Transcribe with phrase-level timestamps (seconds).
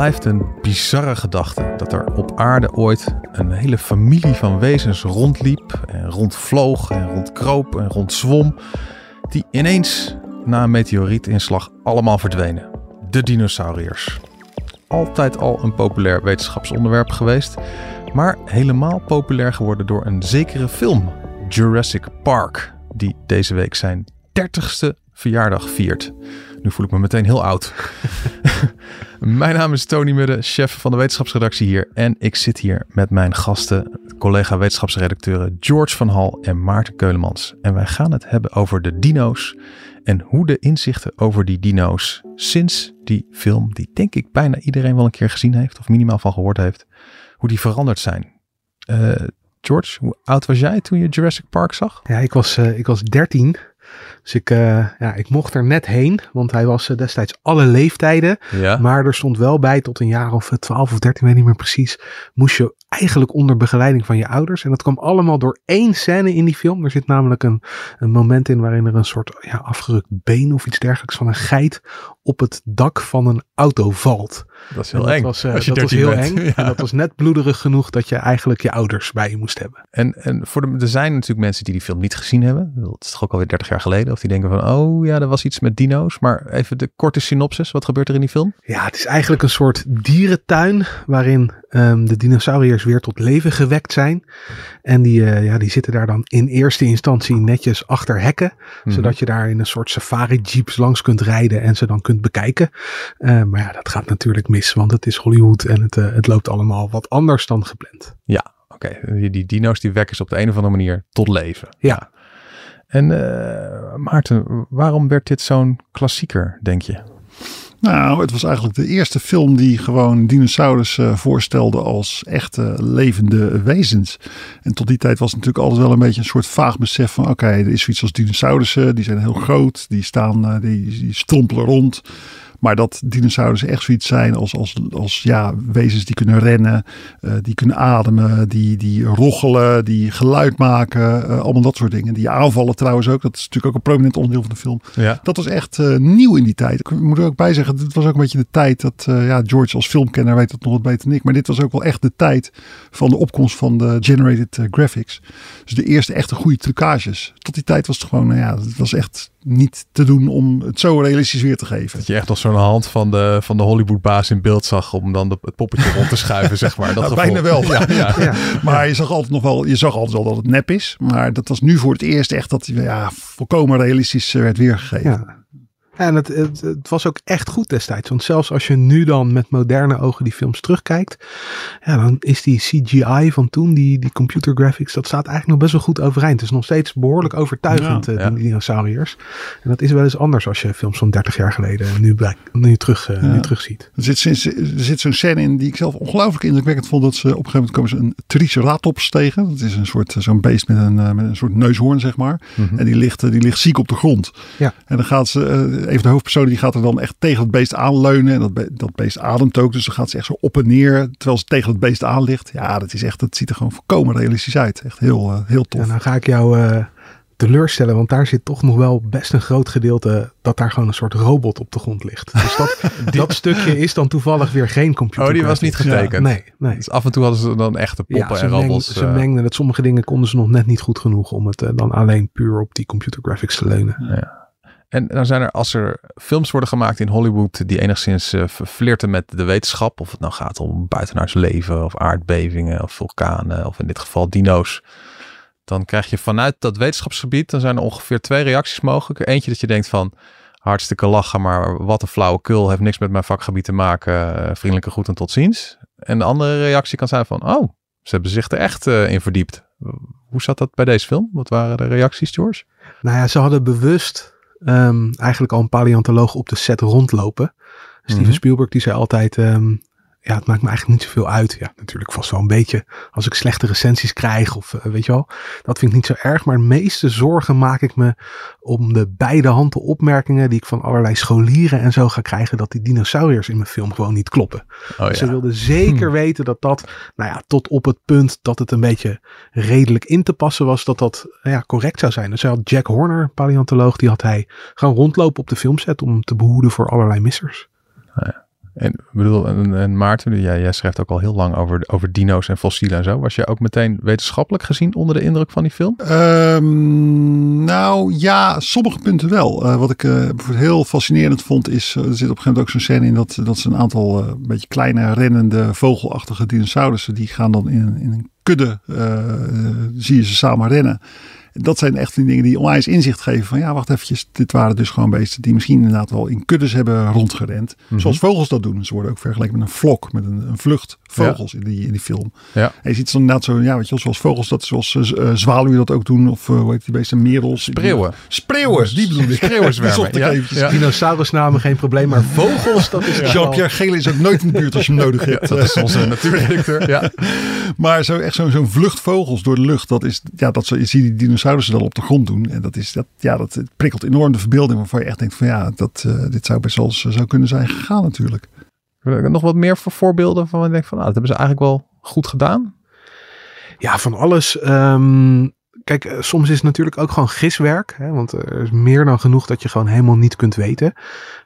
[0.00, 5.80] blijft een bizarre gedachte dat er op aarde ooit een hele familie van wezens rondliep
[5.86, 8.54] en rondvloog en rondkroop en rondzwom,
[9.28, 12.70] die ineens na een meteorietinslag allemaal verdwenen.
[13.10, 14.20] De dinosauriërs.
[14.86, 17.54] Altijd al een populair wetenschapsonderwerp geweest,
[18.12, 21.12] maar helemaal populair geworden door een zekere film,
[21.48, 24.04] Jurassic Park, die deze week zijn
[24.40, 26.12] 30ste verjaardag viert.
[26.62, 27.74] Nu voel ik me meteen heel oud.
[29.18, 31.88] mijn naam is Tony Mudde, chef van de wetenschapsredactie hier.
[31.94, 37.54] En ik zit hier met mijn gasten, collega wetenschapsredacteuren George van Hal en Maarten Keulemans.
[37.62, 39.56] En wij gaan het hebben over de dino's
[40.04, 44.96] en hoe de inzichten over die dino's sinds die film, die denk ik bijna iedereen
[44.96, 46.86] wel een keer gezien heeft of minimaal van gehoord heeft,
[47.36, 48.32] hoe die veranderd zijn.
[48.90, 49.14] Uh,
[49.60, 52.00] George, hoe oud was jij toen je Jurassic Park zag?
[52.02, 53.56] Ja, ik was, uh, ik was 13.
[54.30, 57.64] Dus ik, uh, ja, ik mocht er net heen, want hij was uh, destijds alle
[57.64, 58.38] leeftijden.
[58.50, 58.76] Ja.
[58.76, 61.54] Maar er stond wel bij tot een jaar of 12 of 13, weet niet meer
[61.54, 62.00] precies.
[62.34, 64.64] Moest je eigenlijk onder begeleiding van je ouders.
[64.64, 66.84] En dat kwam allemaal door één scène in die film.
[66.84, 67.62] Er zit namelijk een,
[67.98, 71.34] een moment in waarin er een soort ja, afgerukt been of iets dergelijks van een
[71.34, 71.80] geit
[72.22, 74.44] op het dak van een auto valt.
[74.74, 75.22] Dat is heel dat eng.
[75.22, 76.38] Was, uh, dat was heel bent.
[76.38, 76.44] eng.
[76.50, 76.56] Ja.
[76.56, 79.86] En dat was net bloederig genoeg dat je eigenlijk je ouders bij je moest hebben.
[79.90, 82.72] En, en voor de, er zijn natuurlijk mensen die die film niet gezien hebben.
[82.74, 84.12] Dat is toch ook alweer 30 jaar geleden.
[84.12, 86.18] Of die denken van, oh ja, er was iets met dino's.
[86.18, 87.70] Maar even de korte synopsis.
[87.70, 88.54] Wat gebeurt er in die film?
[88.64, 93.92] Ja, het is eigenlijk een soort dierentuin waarin um, de dinosauriërs weer tot leven gewekt
[93.92, 94.24] zijn.
[94.82, 98.52] En die, uh, ja, die zitten daar dan in eerste instantie netjes achter hekken.
[98.84, 98.92] Mm.
[98.92, 102.20] Zodat je daar in een soort safari jeeps langs kunt rijden en ze dan kunt
[102.20, 102.70] bekijken.
[103.18, 106.26] Uh, maar ja, dat gaat natuurlijk mis, want het is Hollywood en het, uh, het
[106.26, 108.16] loopt allemaal wat anders dan gepland.
[108.24, 108.86] Ja, oké.
[108.86, 109.20] Okay.
[109.20, 111.68] Die, die dino's die wekken ze op de een of andere manier tot leven.
[111.78, 112.10] Ja.
[112.90, 116.98] En uh, Maarten, waarom werd dit zo'n klassieker, denk je?
[117.80, 123.62] Nou, het was eigenlijk de eerste film die gewoon dinosaurussen uh, voorstelde als echte levende
[123.62, 124.16] wezens.
[124.62, 127.12] En tot die tijd was het natuurlijk altijd wel een beetje een soort vaag besef
[127.12, 130.84] van oké, er is zoiets als dinosaurussen, die zijn heel groot, die staan, uh, die,
[130.84, 132.02] die strompelen rond.
[132.60, 136.84] Maar dat dinosaurussen echt zoiets zijn als, als, als ja, wezens die kunnen rennen,
[137.20, 141.00] uh, die kunnen ademen, die, die roggelen, die geluid maken.
[141.00, 142.14] Uh, allemaal dat soort dingen.
[142.14, 143.22] Die aanvallen trouwens ook.
[143.22, 144.80] Dat is natuurlijk ook een prominent onderdeel van de film.
[144.94, 145.20] Ja.
[145.22, 146.80] Dat was echt uh, nieuw in die tijd.
[146.80, 149.42] Ik moet er ook bij zeggen, dit was ook een beetje de tijd dat ja,
[149.46, 151.24] George als filmkenner weet het nog wat beter dan ik.
[151.24, 152.52] Maar dit was ook wel echt de tijd
[152.90, 155.22] van de opkomst van de generated graphics.
[155.64, 157.32] Dus de eerste echte goede trucages.
[157.38, 160.80] Tot die tijd was het gewoon, ja, het was echt niet te doen om het
[160.80, 161.98] zo realistisch weer te geven.
[161.98, 165.12] Dat je echt als zo'n hand van de, van de Hollywood-baas in beeld zag om
[165.12, 166.94] dan de, het poppetje rond te schuiven, zeg maar.
[166.94, 167.64] Dat nou, bijna wel.
[167.70, 168.14] Ja, ja.
[168.18, 170.96] ja, Maar je zag altijd nog wel, je zag altijd wel dat het nep is.
[170.98, 175.10] Maar dat was nu voor het eerst echt dat ja, volkomen realistisch werd weergegeven.
[175.10, 175.39] Ja.
[175.96, 178.08] En het, het, het, was ook echt goed destijds.
[178.08, 181.26] Want zelfs als je nu dan met moderne ogen die films terugkijkt.
[181.84, 185.58] Ja, dan is die CGI van toen, die, die computer graphics, dat staat eigenlijk nog
[185.58, 186.40] best wel goed overeind.
[186.40, 188.30] Het is nog steeds behoorlijk overtuigend, ja, ja.
[188.30, 189.16] die dinosauriërs.
[189.62, 192.16] En dat is wel eens anders als je films van 30 jaar geleden nu,
[192.52, 193.32] nu, terug, uh, ja.
[193.32, 193.90] nu terug ziet.
[193.96, 197.02] Er zit, sinds, er zit zo'n scène in die ik zelf ongelooflijk indrukwekkend vond.
[197.02, 199.48] Dat ze op een gegeven moment komen ze een triceratops tegen.
[199.48, 202.40] Dat is een soort, zo'n beest met een, met een soort neushoorn, zeg maar.
[202.54, 202.78] Mm -hmm.
[202.78, 204.30] En die ligt, die ligt ziek op de grond.
[204.56, 204.74] Ja.
[204.86, 205.68] En dan gaat ze...
[205.80, 208.34] Uh, even de hoofdpersoon die gaat er dan echt tegen het beest aanleunen.
[208.34, 209.72] En dat, be dat beest ademt ook.
[209.72, 211.10] Dus dan gaat ze echt zo op en neer.
[211.16, 212.50] Terwijl ze tegen het beest aan ligt.
[212.52, 214.80] Ja, dat is echt, dat ziet er gewoon volkomen realistisch uit.
[214.80, 215.82] Echt heel, uh, heel tof.
[215.82, 216.84] En dan ga ik jou uh,
[217.36, 217.96] teleurstellen.
[217.96, 221.14] Want daar zit toch nog wel best een groot gedeelte dat daar gewoon een soort
[221.14, 222.32] robot op de grond ligt.
[222.32, 222.90] Dus dat,
[223.20, 225.28] dat stukje is dan toevallig weer geen computer.
[225.28, 226.12] Oh, die was niet getekend.
[226.12, 226.76] Ja, nee, nee.
[226.76, 228.92] Dus af en toe hadden ze dan echte poppen ja, en robots.
[228.92, 229.54] Ze mengden het.
[229.54, 232.60] Sommige dingen konden ze nog net niet goed genoeg om het uh, dan alleen puur
[232.60, 233.96] op die computer graphics te leunen.
[234.00, 234.39] Ja.
[234.90, 238.44] En dan zijn er, als er films worden gemaakt in Hollywood die enigszins uh,
[239.06, 243.78] met de wetenschap, of het nou gaat om buitenaards leven of aardbevingen of vulkanen of
[243.78, 244.82] in dit geval dino's,
[245.64, 249.28] dan krijg je vanuit dat wetenschapsgebied, dan zijn er ongeveer twee reacties mogelijk.
[249.28, 250.12] Eentje dat je denkt van,
[250.58, 254.90] hartstikke lachen, maar wat een flauwekul, heeft niks met mijn vakgebied te maken, uh, vriendelijke
[254.90, 255.78] groet en tot ziens.
[255.96, 257.68] En de andere reactie kan zijn van, oh,
[258.02, 259.64] ze hebben zich er echt uh, in verdiept.
[260.28, 261.30] Hoe zat dat bij deze film?
[261.32, 262.64] Wat waren de reacties, George?
[263.00, 267.54] Nou ja, ze hadden bewust um, eigenlijk al een paleontoloog op de set rondlopen.
[268.00, 268.32] Steven mm-hmm.
[268.32, 269.80] Spielberg die zei altijd, um,
[270.22, 271.56] ja, het maakt me eigenlijk niet zoveel uit.
[271.60, 275.12] Ja, natuurlijk vast wel een beetje als ik slechte recensies krijg of uh, weet je
[275.12, 275.28] wel.
[275.62, 276.44] Dat vind ik niet zo erg.
[276.44, 278.14] Maar de meeste zorgen maak ik me
[278.60, 282.56] om de beide handen opmerkingen die ik van allerlei scholieren en zo ga krijgen.
[282.56, 284.64] Dat die dinosauriërs in mijn film gewoon niet kloppen.
[284.98, 285.14] Oh, ja.
[285.14, 286.12] Ze wilden zeker hm.
[286.12, 289.20] weten dat dat, nou ja, tot op het punt dat het een beetje
[289.50, 290.84] redelijk in te passen was.
[290.84, 292.30] Dat dat ja, correct zou zijn.
[292.30, 296.22] Dus hij had Jack Horner, paleontoloog, die had hij gaan rondlopen op de filmset om
[296.22, 297.68] te behoeden voor allerlei missers.
[298.16, 298.48] Oh, ja.
[298.74, 302.48] En, bedoel, en, en Maarten, jij, jij schrijft ook al heel lang over, over dino's
[302.48, 303.18] en fossielen en zo.
[303.18, 305.94] Was je ook meteen wetenschappelijk gezien onder de indruk van die film?
[305.96, 309.64] Ehm, nou ja, sommige punten wel.
[309.64, 312.58] Eh, wat ik eh, heel fascinerend vond is, eh, er zit op een gegeven moment
[312.58, 317.14] ook zo'n scène in dat, dat ze een aantal een beetje kleine rennende vogelachtige dinosaurussen,
[317.14, 318.78] die gaan dan in, in een kudde,
[319.96, 321.00] zie je ze samen rennen.
[321.62, 324.76] Dat zijn echt die dingen die onwijs inzicht geven van ja, wacht eventjes, dit waren
[324.76, 327.76] dus gewoon beesten die misschien inderdaad wel in kuddes hebben rondgerend.
[327.88, 328.00] Mhm.
[328.00, 328.84] Zoals vogels dat doen.
[328.84, 331.92] Ze worden ook vergeleken met een vlok, met een, een vlucht vogels in, die, in
[331.92, 332.32] die film.
[332.52, 332.72] Ja.
[332.82, 335.30] En je ziet dan inderdaad zo, ja, weet je wel, zoals vogels dat, zoals uh,
[335.34, 336.28] zwaluwen dat ook doen.
[336.28, 337.62] Of uh, hoe heet die beesten, merels.
[337.62, 338.14] Spreeuwen.
[338.28, 339.36] Spreeuwen, die bedoel ik.
[339.36, 340.18] Spreeuwenzwermen.
[340.18, 340.68] ja, ja.
[340.68, 343.32] Dinosaurusnamen geen probleem, maar vogels, dat is ja.
[343.32, 345.48] Jean-Pierre Gele is ook nooit in de buurt als je hem nodig hebt.
[345.48, 346.88] dat is onze natuurredacteur.
[346.88, 347.10] Ja.
[347.76, 350.76] maar zo, echt zo'n zo vlucht vogels door de lucht, dat is, ja, dat zo,
[350.76, 352.50] je ziet die dinosaurussen dan op de grond doen.
[352.50, 355.46] En dat, is, dat, ja, dat prikkelt enorm de verbeelding waarvan je echt denkt van
[355.46, 358.48] ja, dat, uh, dit zou best wel eens zou kunnen zijn gegaan natuurlijk.
[359.02, 361.88] Nog wat meer voor voorbeelden van ik denk van nou, dat hebben ze eigenlijk wel
[362.00, 362.74] goed gedaan.
[363.78, 364.66] Ja, van alles.
[364.66, 365.52] Um,
[365.84, 367.94] kijk, uh, soms is het natuurlijk ook gewoon giswerk.
[367.96, 370.92] Hè, want er is meer dan genoeg dat je gewoon helemaal niet kunt weten.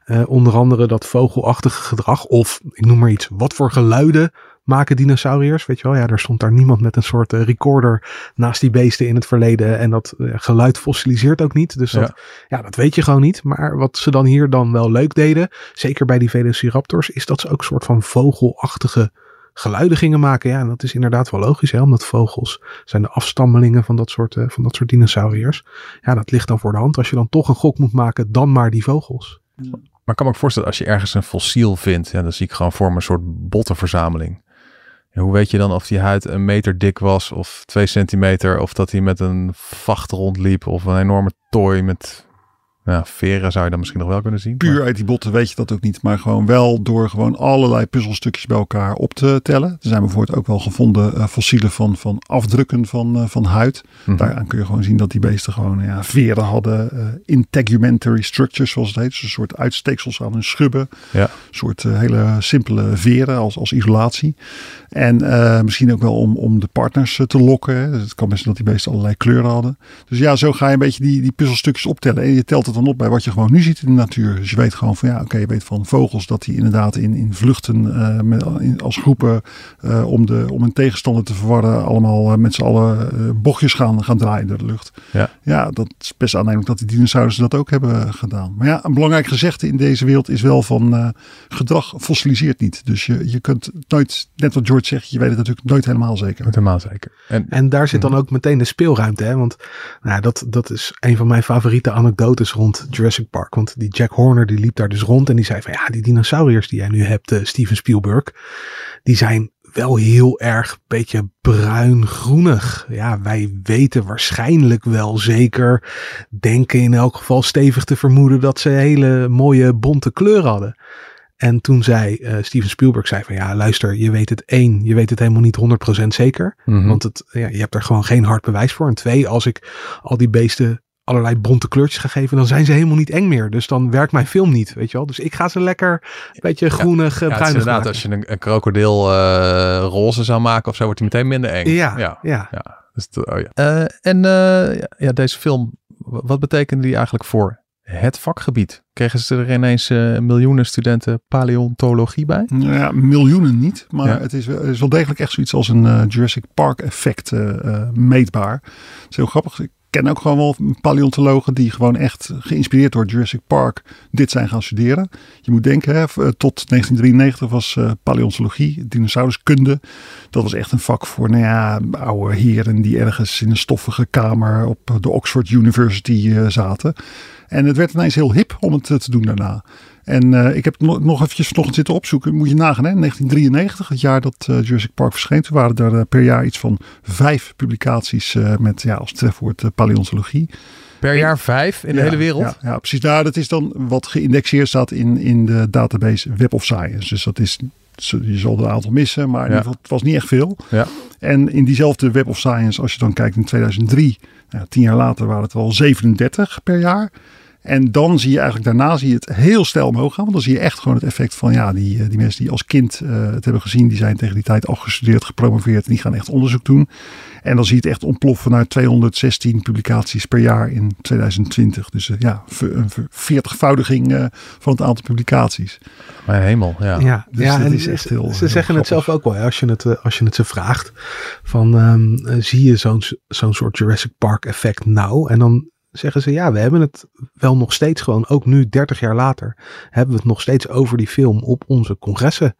[0.06, 2.24] Uh, onder andere dat vogelachtige gedrag.
[2.24, 3.28] Of ik noem maar iets.
[3.32, 4.30] Wat voor geluiden
[4.64, 5.66] maken dinosauriërs.
[5.66, 8.70] Weet je wel, ja, er stond daar niemand met een soort uh, recorder naast die
[8.70, 9.78] beesten in het verleden.
[9.78, 11.78] En dat uh, geluid fossiliseert ook niet.
[11.78, 12.12] Dus dat,
[12.48, 12.56] ja.
[12.56, 12.62] ja.
[12.62, 13.42] dat weet je gewoon niet.
[13.42, 17.40] Maar wat ze dan hier dan wel leuk deden, zeker bij die Velociraptors, is dat
[17.40, 19.12] ze ook een soort van vogelachtige
[19.54, 20.50] geluiden gingen maken.
[20.50, 24.10] Ja, en dat is inderdaad wel logisch, hè, omdat vogels zijn de afstammelingen van dat
[24.10, 25.64] soort, uh, van dat soort dinosauriërs.
[26.00, 26.96] Ja, dat ligt dan voor de hand.
[26.96, 29.40] Als je dan toch een gok moet maken, dan maar die vogels.
[30.04, 32.46] Maar ik kan me ook voorstellen, als je ergens een fossiel vindt, ja, dan zie
[32.46, 34.42] ik gewoon voor me een soort bottenverzameling.
[35.14, 38.72] Hoe weet je dan of die huid een meter dik was of twee centimeter, of
[38.72, 42.26] dat hij met een vacht rondliep of een enorme tooi met
[42.84, 44.56] ja, veren zou je dan misschien nog wel kunnen zien.
[44.56, 44.82] Puur maar...
[44.82, 48.46] uit die botten weet je dat ook niet, maar gewoon wel door gewoon allerlei puzzelstukjes
[48.46, 49.70] bij elkaar op te tellen.
[49.70, 53.82] Er zijn bijvoorbeeld ook wel gevonden uh, fossielen van, van afdrukken van, uh, van huid.
[53.84, 53.92] Mhm.
[53.92, 54.26] Mm -hmm.
[54.26, 58.70] Daaraan kun je gewoon zien dat die beesten gewoon ja, veren hadden, uh, integumentary structures
[58.70, 59.10] zoals het heet.
[59.10, 60.88] Dus een soort uitsteeksels aan hun schubben.
[61.10, 61.22] Ja.
[61.22, 64.36] Een soort hele simpele veren als, als isolatie.
[64.88, 65.16] En
[65.64, 67.76] misschien ook wel om, om de partners te lokken.
[67.76, 67.98] Hè.
[67.98, 69.78] Het kan best dat die beesten allerlei kleuren hadden.
[70.08, 72.22] Dus ja, zo ga je een beetje die, die puzzelstukjes optellen.
[72.22, 74.34] En je telt het dan op bij wat je gewoon nu ziet in de natuur.
[74.34, 76.96] Dus je weet gewoon van ja, oké, okay, je weet van vogels dat die inderdaad
[76.96, 79.42] in, in vluchten uh, met, in, als groepen
[79.84, 84.04] uh, om, de, om een tegenstander te verwarren, allemaal uh, met z'n allen bochtjes gaan,
[84.04, 84.92] gaan draaien door de lucht.
[85.10, 85.30] Ja.
[85.42, 88.54] ja, dat is best aannemelijk dat die dinosaurussen dat ook hebben gedaan.
[88.58, 91.14] Maar ja, een belangrijk gezegde in deze wereld is wel van
[91.48, 92.86] gedrag fossiliseert niet.
[92.86, 96.16] Dus je, je kunt nooit, net wat George zegt, je weet het natuurlijk nooit helemaal
[96.16, 96.44] zeker.
[96.44, 97.12] Helemaal zeker.
[97.28, 99.36] En, en daar zit dan ook meteen de speelruimte, hè?
[99.36, 99.56] want
[100.02, 103.54] nou, dat, dat is een van mijn favoriete anekdotes rond Jurassic Park.
[103.54, 106.02] Want die Jack Horner die liep daar dus rond en die zei van ja, die
[106.02, 108.24] dinosauriërs die jij nu hebt, uh, Steven Spielberg,
[109.02, 112.86] die zijn wel heel erg beetje bruin-groenig.
[112.90, 115.92] Ja, wij weten waarschijnlijk wel zeker,
[116.40, 120.76] denken in elk geval stevig te vermoeden dat ze hele mooie bonte kleur hadden.
[121.36, 124.94] En toen zei uh, Steven Spielberg zei van ja, luister, je weet het één, je
[124.94, 125.58] weet het helemaal niet
[126.02, 126.54] 100% zeker.
[126.64, 126.76] Mhm.
[126.76, 126.88] Mm -hmm.
[126.88, 128.88] Want het, ja, je hebt er gewoon geen hard bewijs voor.
[128.88, 129.72] En twee, als ik
[130.02, 133.50] al die beesten allerlei bonte kleurtjes gegeven, dan zijn ze helemaal niet eng meer.
[133.50, 135.06] Dus dan werkt mijn film niet, weet je wel.
[135.06, 137.88] Dus ik ga ze lekker een beetje groenig, ja, ja, bruinig inderdaad, maken.
[137.88, 141.50] als je een, een krokodil uh, roze zou maken of zo, wordt hij meteen minder
[141.50, 141.68] eng.
[141.68, 142.18] Ja, ja.
[142.22, 142.48] ja.
[142.50, 142.82] ja.
[142.92, 143.80] Dus de, oh ja.
[143.80, 148.82] Uh, en uh, ja, deze film, wat betekende die eigenlijk voor het vakgebied?
[148.92, 152.44] Kregen ze er ineens uh, miljoenen studenten paleontologie bij?
[152.46, 153.86] Nou ja, miljoenen niet.
[153.90, 154.18] Maar ja.
[154.18, 157.88] het, is, het, is, wel degelijk echt zoiets als een uh, Jurassic Park effect uh,
[157.92, 158.52] meetbaar.
[159.02, 159.60] Het is heel grappig.
[159.60, 164.48] Ik ken ook gewoon wel paleontologen die gewoon echt geïnspireerd door Jurassic Park dit zijn
[164.48, 165.08] gaan studeren.
[165.40, 169.80] Je moet denken, hè, tot 1993 was paleontologie, dinosauruskunde.
[170.30, 174.06] Dat was echt een vak voor nou ja, oude heren die ergens in een stoffige
[174.06, 176.94] kamer op de Oxford University zaten.
[177.48, 179.64] En het werd ineens heel hip om het te doen daarna.
[180.04, 182.34] En uh, ik heb nog, nog eventjes vanochtend zitten opzoeken.
[182.34, 182.94] Moet je nagaan, hè?
[182.94, 185.42] 1993, het jaar dat uh, Jurassic Park verscheen.
[185.42, 190.48] Toen waren er uh, per jaar iets van vijf publicaties met ja, als trefwoord paleontologie.
[190.98, 192.42] Per jaar vijf in ja, de hele wereld?
[192.42, 193.00] Ja, ja, precies.
[193.00, 197.08] Nou, dat is dan wat geïndexeerd staat in, in de database Web of Science.
[197.08, 197.58] Dus dat is,
[197.94, 200.56] je zal er een aantal missen, maar in ieder geval, het was niet echt veel.
[200.70, 200.86] Ja.
[201.18, 204.18] En in diezelfde Web of Science, als je dan kijkt in 2003,
[204.50, 207.10] nou, tien jaar later waren het wel 37 per jaar.
[207.64, 210.24] En dan zie je eigenlijk daarna zie je het heel snel omhoog gaan.
[210.24, 212.64] Want dan zie je echt gewoon het effect van ja, die, die mensen die als
[212.64, 216.00] kind uh, het hebben gezien, die zijn tegen die tijd al gestudeerd, gepromoveerd en die
[216.00, 216.88] gaan echt onderzoek doen.
[217.42, 221.88] En dan zie je het echt ontploffen naar 216 publicaties per jaar in 2020.
[221.88, 224.24] Dus uh, ja, een veertigvoudiging uh,
[224.58, 225.78] van het aantal publicaties.
[226.26, 226.98] Mijn hemel, ja.
[226.98, 229.32] Ja, dus ja dat en is echt heel ze heel zeggen het zelf ook wel,
[229.32, 230.92] hè, als je het, eh, als je het ze vraagt.
[231.42, 235.30] Van, ehm, eh, zie je zo'n zo'n soort Jurassic Park effect nou?
[235.30, 239.00] En dan zeggen ze, ja, we hebben het wel nog steeds gewoon, ook nu 30
[239.00, 239.56] jaar later,
[239.90, 242.56] hebben we het nog steeds over die film op onze congressen.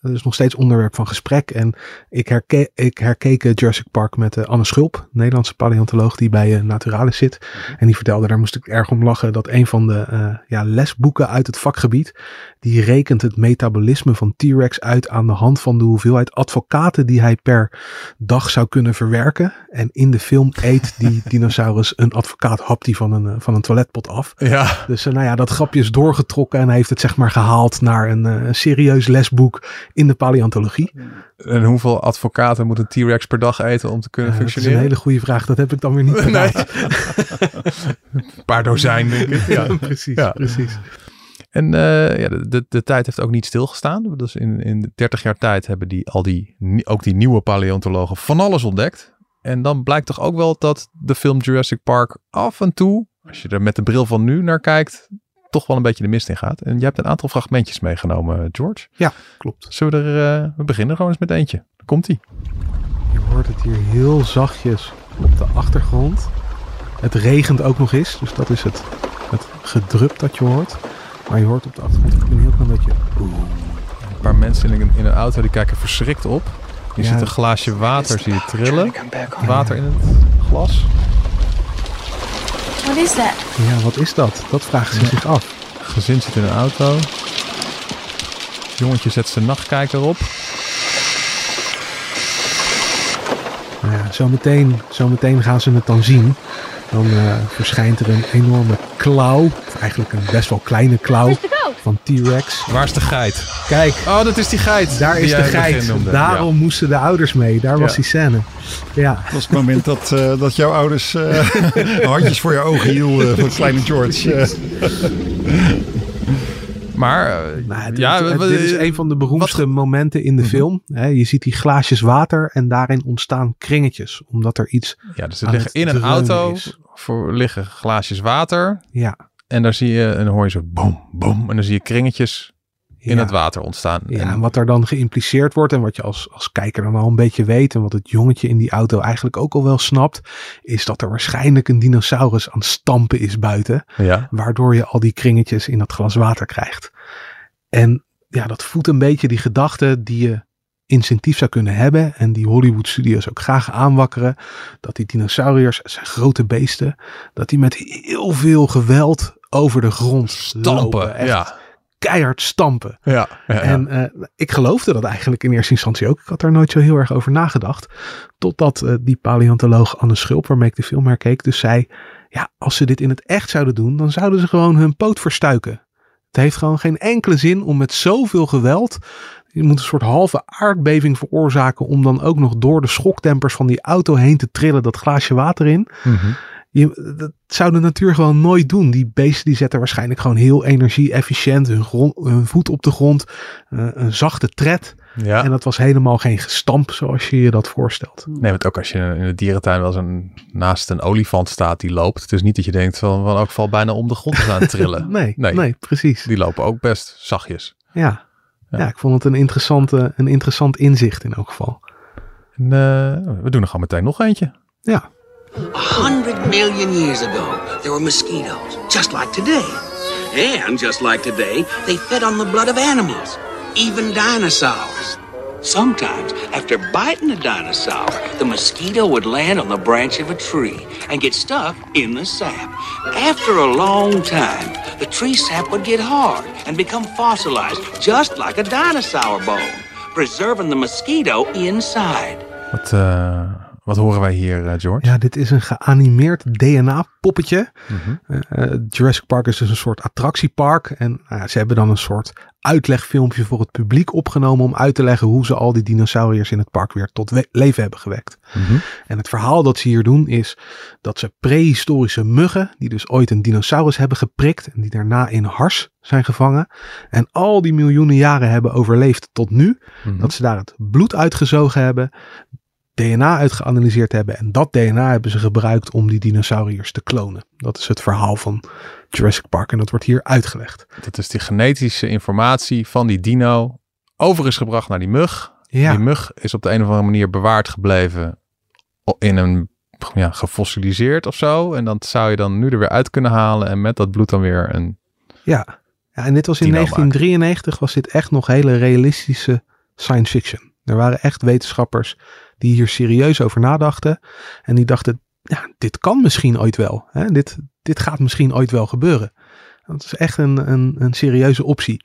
[0.00, 1.50] Dat is nog steeds onderwerp van gesprek.
[1.50, 1.74] En
[2.08, 6.56] ik, herke ik herkeek eh, Jurassic Park met eh, Anne Schulp, Nederlandse paleontoloog die bij
[6.56, 7.38] eh, Naturalis zit.
[7.78, 11.28] En die vertelde, daar moest ik erg om lachen, dat een van de ja, lesboeken
[11.28, 12.14] uit het vakgebied,
[12.60, 17.20] die rekent het metabolisme van T-Rex uit aan de hand van de hoeveelheid advocaten die
[17.20, 17.78] hij per
[18.18, 19.52] dag zou kunnen verwerken.
[19.70, 23.54] En in de film eet die dinosaurus een advocaat, hapt die van een, eh, van
[23.54, 24.34] een toiletpot af.
[24.36, 27.30] Ja, Dus eh, nou ja, dat grapje is doorgetrokken en hij heeft het zeg maar
[27.30, 30.92] gehaald naar een, eh, een serieus lesboek in de paleontologie.
[31.36, 34.54] en hoeveel advocaten moet een T-Rex per dag eten om te kunnen Eh, dat is
[34.54, 34.82] een functioneren?
[34.90, 36.50] hele goede vraag, dat heb ik dan weer niet Nee.
[38.12, 39.46] Een paar dozijn, denk ik.
[39.46, 39.66] Ja.
[39.80, 40.30] precies, Ja.
[40.30, 40.78] precies.
[41.50, 44.16] En eh, ja, de, de, de tijd heeft ook niet stilgestaan.
[44.16, 48.40] Dus in, in 30 jaar tijd hebben die, al die, ook die nieuwe paleontologen van
[48.40, 49.18] alles ontdekt.
[49.40, 53.42] En dan blijkt toch ook wel dat de film Jurassic Park af en toe, als
[53.42, 55.08] je er met de bril van nu naar kijkt,
[55.50, 56.60] toch wel een beetje de mist in gaat.
[56.60, 58.86] En je hebt een aantal fragmentjes meegenomen, George.
[59.38, 59.66] Klopt.
[59.68, 61.56] Zullen we er, eh, we beginnen gewoon eens met eentje.
[61.56, 62.20] Daar komt ie.
[63.12, 66.28] Je hoort het hier heel zachtjes op de achtergrond.
[67.00, 68.82] Het regent ook nog eens, dus dat is het,
[69.30, 70.76] het gedrup dat je hoort.
[71.30, 72.90] Maar je hoort op de achtergrond ook een heel klein beetje...
[73.20, 76.42] Een paar mensen in een, in een auto die kijken verschrikt op.
[76.94, 77.08] Je Ja.
[77.08, 78.92] ziet een glaasje water, zie je trillen.
[79.46, 79.94] Water in het
[80.48, 80.84] glas.
[82.84, 83.32] What is that?
[83.68, 84.42] Ja, wat is dat?
[84.50, 85.54] Dat vragen ze zich af.
[85.82, 86.96] Gezin zit in een auto.
[88.76, 90.16] Jongetje zet zijn nachtkijker op.
[93.82, 96.34] Nou ja, zometeen, zometeen gaan ze het dan zien.
[96.90, 101.36] Dan eh, verschijnt er een enorme klauw, of eigenlijk een best wel kleine klauw
[101.82, 102.64] van T-Rex.
[102.72, 103.44] Waar is de geit?
[103.68, 104.98] Kijk, Oh, dat is die geit.
[104.98, 105.92] daar die is de geit.
[106.10, 107.60] Daarom moesten de ouders mee.
[107.60, 107.96] Daar was Ja.
[107.96, 108.40] die scène.
[108.94, 111.48] Ja, Dat was het moment dat, eh, dat jouw ouders eh,
[112.12, 114.48] handjes voor je ogen hielden van kleine George.
[117.02, 117.08] Eh.
[117.08, 120.42] Maar, eh, Nou, het- ja, het- dit is een van de beroemdste momenten in de
[120.42, 120.50] Mhm.
[120.50, 120.82] film.
[120.86, 124.22] Hè, je ziet die glaasjes water en daarin ontstaan kringetjes.
[124.26, 124.98] Omdat er iets...
[125.14, 126.78] ja, dus er liggen in een auto is.
[126.94, 128.80] voor, liggen glaasjes water.
[128.90, 129.16] Ja,
[129.46, 131.50] En daar zie je, en dan hoor je zo boom, boom.
[131.50, 132.52] En dan zie je kringetjes
[133.00, 133.20] in ja.
[133.22, 134.00] het water ontstaan.
[134.06, 136.94] Ja, En- en wat er dan geïmpliceerd wordt en wat je als, als kijker dan
[136.94, 139.78] al een beetje weet en wat het jongetje in die auto eigenlijk ook al wel
[139.78, 140.20] snapt,
[140.62, 144.28] is dat er waarschijnlijk een dinosaurus aan het stampen is buiten, ja.
[144.30, 146.90] waardoor je al die kringetjes in dat glas water krijgt.
[147.68, 150.42] En ja, dat voedt een beetje die gedachte die je
[150.86, 154.36] instinctief zou kunnen hebben en die Hollywood studios ook graag aanwakkeren,
[154.80, 156.94] dat die dinosauriërs, zijn grote beesten,
[157.34, 160.72] dat die met heel veel geweld over de grond Stampen.
[160.74, 161.14] lopen.
[161.14, 161.58] Echt Ja.
[162.00, 162.98] Keihard stampen.
[163.02, 163.28] Ja.
[163.46, 166.20] En eh, ik geloofde dat eigenlijk in eerste instantie ook.
[166.20, 167.86] Ik had daar nooit zo heel erg over nagedacht.
[168.38, 171.86] Totdat eh, die paleontoloog Anne Schulp, waarmee ik de film herkeek, dus zei...
[172.28, 175.20] Ja, als ze dit in het echt zouden doen, dan zouden ze gewoon hun poot
[175.20, 175.86] verstuiken.
[176.26, 178.98] Het heeft gewoon geen enkele zin om met zoveel geweld...
[179.52, 183.66] Je moet een soort halve aardbeving veroorzaken om dan ook nog door de schoktempers van
[183.66, 185.88] die auto heen te trillen dat glaasje water in.
[186.04, 186.32] Mhm.
[186.72, 188.90] Je, dat zou de natuur gewoon nooit doen.
[188.90, 193.24] Die beesten die zetten waarschijnlijk gewoon heel energie-efficiënt hun, grond, hun voet op de grond.
[193.68, 194.94] eh, een zachte tred.
[195.16, 195.44] ja.
[195.44, 198.26] En dat was helemaal geen gestamp zoals je je dat voorstelt.
[198.28, 201.92] Nee, want ook als je in de dierentuin wel zo'n naast een olifant staat die
[201.92, 202.22] loopt.
[202.22, 204.52] Het is niet dat je denkt van, van ook val bijna om de grond te
[204.52, 205.10] aan het trillen.
[205.10, 205.54] Nee, Nee.
[205.54, 205.76] nee.
[205.78, 206.22] precies.
[206.24, 207.76] Die lopen ook best zachtjes.
[207.92, 208.28] Ja.
[208.70, 208.78] Ja.
[208.78, 208.88] Ja.
[208.88, 211.80] ik vond het een, interessante, een interessant inzicht in elk geval.
[212.56, 212.70] En, eh,
[213.42, 214.52] we doen er gewoon meteen nog eentje.
[214.80, 215.10] Ja,
[215.56, 219.66] A hundred million years ago, there were mosquitoes, just like today.
[220.32, 223.36] And just like today, they fed on the blood of animals,
[223.74, 225.18] even dinosaurs.
[225.60, 228.06] Sometimes, after biting a dinosaur,
[228.38, 232.24] the mosquito would land on the branch of a tree and get stuck in the
[232.24, 232.70] sap.
[233.16, 238.58] After a long time, the tree sap would get hard and become fossilized, just like
[238.58, 239.72] a dinosaur bone,
[240.14, 242.38] preserving the mosquito inside.
[242.72, 245.06] Wat, eh, wat horen wij hier, eh, George?
[245.06, 247.72] ja dit is een geanimeerd DNA-poppetje.
[247.88, 248.42] Mhm.
[248.48, 250.90] Eh, Jurassic Park is dus een soort attractiepark.
[250.90, 255.02] En nou ze hebben dan een soort uitlegfilmpje voor het publiek opgenomen om uit te
[255.02, 258.38] leggen hoe ze al die dinosauriërs in het park weer tot leven hebben gewekt.
[258.54, 258.78] Mhm.
[259.06, 260.58] En het verhaal dat ze hier doen is
[261.00, 265.44] dat ze prehistorische muggen, die dus ooit een dinosaurus hebben geprikt en die daarna in
[265.44, 266.66] hars zijn gevangen
[267.10, 270.18] en al die miljoenen jaren hebben overleefd tot nu, Mhm.
[270.18, 272.10] dat ze daar het bloed uitgezogen hebben.
[273.00, 274.38] DNA uitgeanalyseerd hebben.
[274.38, 277.44] En dat DNA hebben ze gebruikt om die dinosauriërs te klonen.
[277.56, 278.62] Dat is het verhaal van
[279.08, 279.72] Jurassic Park.
[279.72, 280.86] En dat wordt hier uitgelegd.
[281.00, 283.78] Dat is die genetische informatie van die dino
[284.16, 285.52] over is gebracht naar die mug.
[285.66, 288.38] Ja, Die mug is op de een of andere manier bewaard gebleven
[289.18, 289.68] in een
[290.14, 291.72] ja, gefossiliseerd of zo.
[291.72, 294.30] En dat zou je dan nu er weer uit kunnen halen en met dat bloed
[294.30, 294.98] dan weer een...
[295.42, 295.80] ja.
[296.12, 299.62] ja en dit was in Dino 1993 was dit echt nog hele realistische
[299.94, 300.72] science fiction.
[300.84, 302.16] Er waren echt wetenschappers
[302.60, 304.20] die hier serieus over nadachten.
[304.62, 307.08] En die dachten, ja, dit kan misschien ooit wel.
[307.10, 307.26] Hè?
[307.26, 309.32] Dit, dit gaat misschien ooit wel gebeuren.
[309.86, 312.04] Dat is echt een, een, een serieuze optie.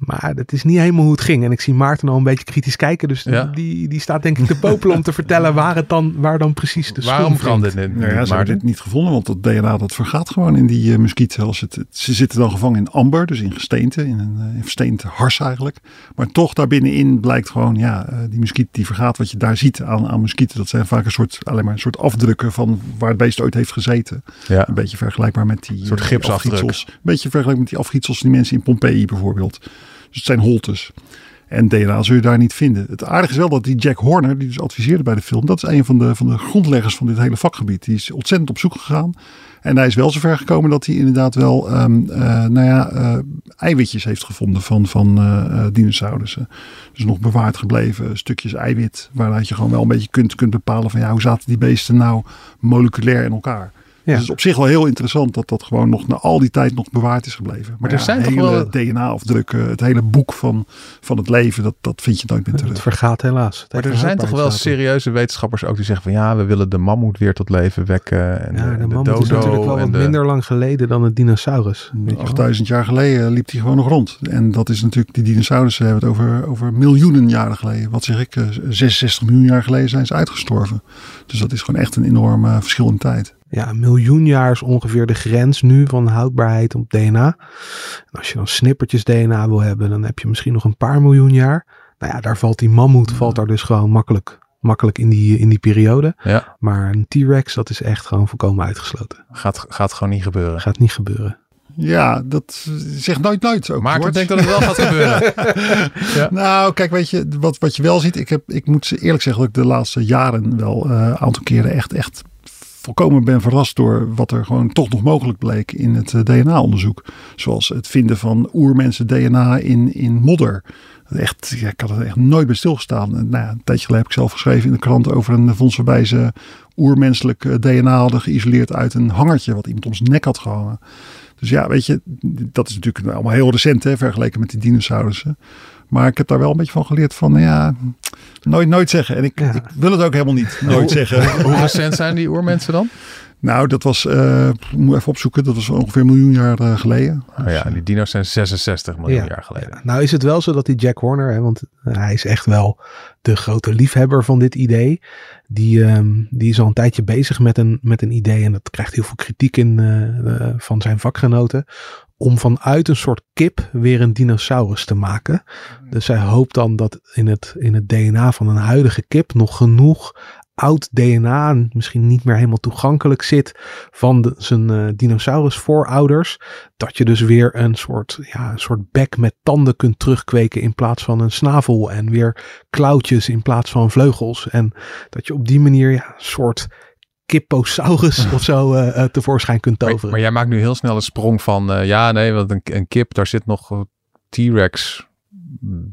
[0.00, 1.44] Maar dat is niet helemaal hoe het ging.
[1.44, 3.08] En ik zie Maarten al een beetje kritisch kijken.
[3.08, 3.44] Dus Ja.
[3.44, 6.54] die, die staat denk ik te popelen om te vertellen waar, het dan, waar dan
[6.54, 7.96] precies de Waarom kan dit niet?
[7.96, 10.92] Nou ja, ze hebben dit niet gevonden, want dat DNA dat vergaat gewoon in die
[10.92, 15.02] eh, het- ze zitten dan gevangen in amber, dus in gesteente, in een in versteend
[15.02, 15.76] hars eigenlijk.
[16.14, 19.18] Maar toch daar binnenin blijkt gewoon, ja, eh, die muskiet die vergaat.
[19.18, 21.78] Wat je daar ziet aan, aan muskieten, dat zijn vaak een soort, alleen maar een
[21.80, 24.22] soort afdrukken van waar het beest ooit heeft gezeten.
[24.48, 24.68] Ja.
[24.68, 26.00] Een beetje vergelijkbaar met die, Een soort.
[26.86, 29.58] Een beetje vergelijkbaar met die afgietsels die mensen in Pompeii bijvoorbeeld.
[30.10, 30.92] Dus het zijn holtes.
[31.48, 32.86] En DNA zul je daar niet vinden.
[32.90, 35.62] Het aardige is wel dat die Jack Horner, die dus adviseerde bij de film, dat
[35.62, 37.84] is een van de, van de grondleggers van dit hele vakgebied.
[37.84, 39.12] Die is ontzettend op zoek gegaan.
[39.60, 43.18] En hij is wel zover gekomen dat hij inderdaad wel ehm, eh, nou ja, eh,
[43.56, 46.48] eiwitjes heeft gevonden van, van eh, dinosaurussen.
[46.92, 50.90] Dus nog bewaard gebleven stukjes eiwit, waaruit je gewoon wel een beetje kunt, kunt bepalen
[50.90, 52.22] van ja, hoe zaten die beesten nou
[52.58, 53.72] moleculair in elkaar.
[54.04, 54.12] Ja.
[54.12, 56.50] Dus het is op zich wel heel interessant dat dat gewoon nog na al die
[56.50, 57.76] tijd nog bewaard is gebleven.
[57.78, 60.64] Maar, er ja, zijn toch hele wel- DNA-afdrukken, het hele boek van,
[61.00, 62.82] van het leven, dat, dat vind je nooit meer Het terug.
[62.82, 63.60] vergaat helaas.
[63.62, 66.68] Het Maar er zijn toch wel serieuze wetenschappers ook die zeggen van ja, we willen
[66.68, 68.46] de mammoet weer tot leven wekken.
[68.48, 70.88] En Ja, de, de de mammoet dodo is natuurlijk wel wat de- minder lang geleden
[70.88, 71.90] dan het dinosaurus.
[71.94, 72.24] weet je wel.
[72.24, 74.18] 8000 jaar geleden liep die gewoon nog rond.
[74.30, 77.90] En dat is natuurlijk, die dinosaurussen hebben het over, over miljoenen jaren geleden.
[77.90, 80.82] Wat zeg ik, eh, 66 miljoen jaar geleden zijn ze uitgestorven.
[81.26, 83.34] Dus dat is gewoon echt een enorm eh, verschil in tijd.
[83.50, 87.36] Ja, een miljoen jaar is ongeveer de grens nu van houdbaarheid op DNA.
[88.10, 91.02] En als je dan snippertjes DNA wil hebben, dan heb je misschien nog een paar
[91.02, 91.66] miljoen jaar.
[91.98, 95.48] Nou ja, daar valt die mammoet valt daar dus gewoon makkelijk, makkelijk in, die, in
[95.48, 96.14] die periode.
[96.22, 99.24] Ja, Maar een T-Rex, dat is echt gewoon volkomen uitgesloten.
[99.32, 100.60] gaat, gaat gewoon niet gebeuren.
[100.60, 101.38] Gaat niet gebeuren.
[101.74, 103.70] Ja, dat eh, zegt nooit nooit.
[103.70, 104.26] Ook, Maarten George.
[104.26, 105.32] denkt dat het wel gaat gebeuren.
[106.20, 106.28] ja.
[106.30, 108.16] Nou, kijk, weet je, wat, wat je wel ziet.
[108.16, 111.42] Ik, heb, ik moet eerlijk zeggen dat ik de laatste jaren wel eh, een aantal
[111.42, 112.22] keren echt, echt
[112.80, 117.04] volkomen ben verrast door wat er gewoon toch nog mogelijk bleek in het eh, DNA-onderzoek.
[117.36, 120.64] Zoals het vinden van oermensen DNA in, in modder.
[121.08, 123.28] Echt, ik had er echt nooit bij stilgestaan.
[123.28, 126.04] Nou een tijdje geleden heb ik zelf geschreven in de krant over een fonds waarbij
[126.04, 126.32] ze
[126.76, 130.78] oermenselijk eh, DNA hadden geïsoleerd uit een hangertje wat iemand om zijn nek had gehangen.
[131.40, 132.00] Dus ja, weet je,
[132.52, 135.38] dat is natuurlijk allemaal heel recent hè, vergeleken met die dinosaurussen.
[135.90, 137.74] Maar ik heb daar wel een beetje van geleerd van, ja,
[138.42, 139.16] nooit, nooit zeggen.
[139.16, 139.54] En ik, Ja.
[139.54, 141.30] ik wil het ook helemaal niet, nooit zeggen.
[141.46, 142.88] Hoe recent zijn die oermensen dan?
[143.40, 146.78] Nou, dat was, eh, ik moet even opzoeken, dat was ongeveer een miljoen jaar eh,
[146.78, 147.24] geleden.
[147.38, 149.68] Oh ja, die dino's zijn 66 miljoen jaar geleden.
[149.72, 152.24] Ja, nou is het wel zo dat die Jack Horner, hè, want eh, hij is
[152.24, 152.80] echt wel
[153.22, 155.00] de grote liefhebber van dit idee.
[155.46, 158.70] Die, ehm, die is al een tijdje bezig met een, met een idee en dat
[158.70, 159.80] krijgt heel veel kritiek in,
[160.58, 161.64] van zijn vakgenoten.
[162.22, 165.42] Om vanuit een soort kip weer een dinosaurus te maken.
[165.90, 169.56] Dus hij hoopt dan dat in het, in het DNA van een huidige kip nog
[169.56, 170.12] genoeg
[170.60, 173.52] oud DNA, misschien niet meer helemaal toegankelijk zit
[173.90, 176.40] van de, zijn eh, dinosaurus voorouders.
[176.76, 180.74] Dat je dus weer een soort, ja, een soort bek met tanden kunt terugkweken in
[180.74, 181.92] plaats van een snavel.
[181.92, 184.48] En weer klauwtjes in plaats van vleugels.
[184.48, 184.72] En
[185.08, 186.66] dat je op die manier ja, een soort
[187.30, 190.10] kipposaurus of zo eh, eh, tevoorschijn kunt Maar, toveren.
[190.10, 192.88] maar jij maakt nu heel snel een sprong van, eh, ja nee, want een, een
[192.88, 193.84] kip, daar zit nog
[194.28, 195.08] T-Rex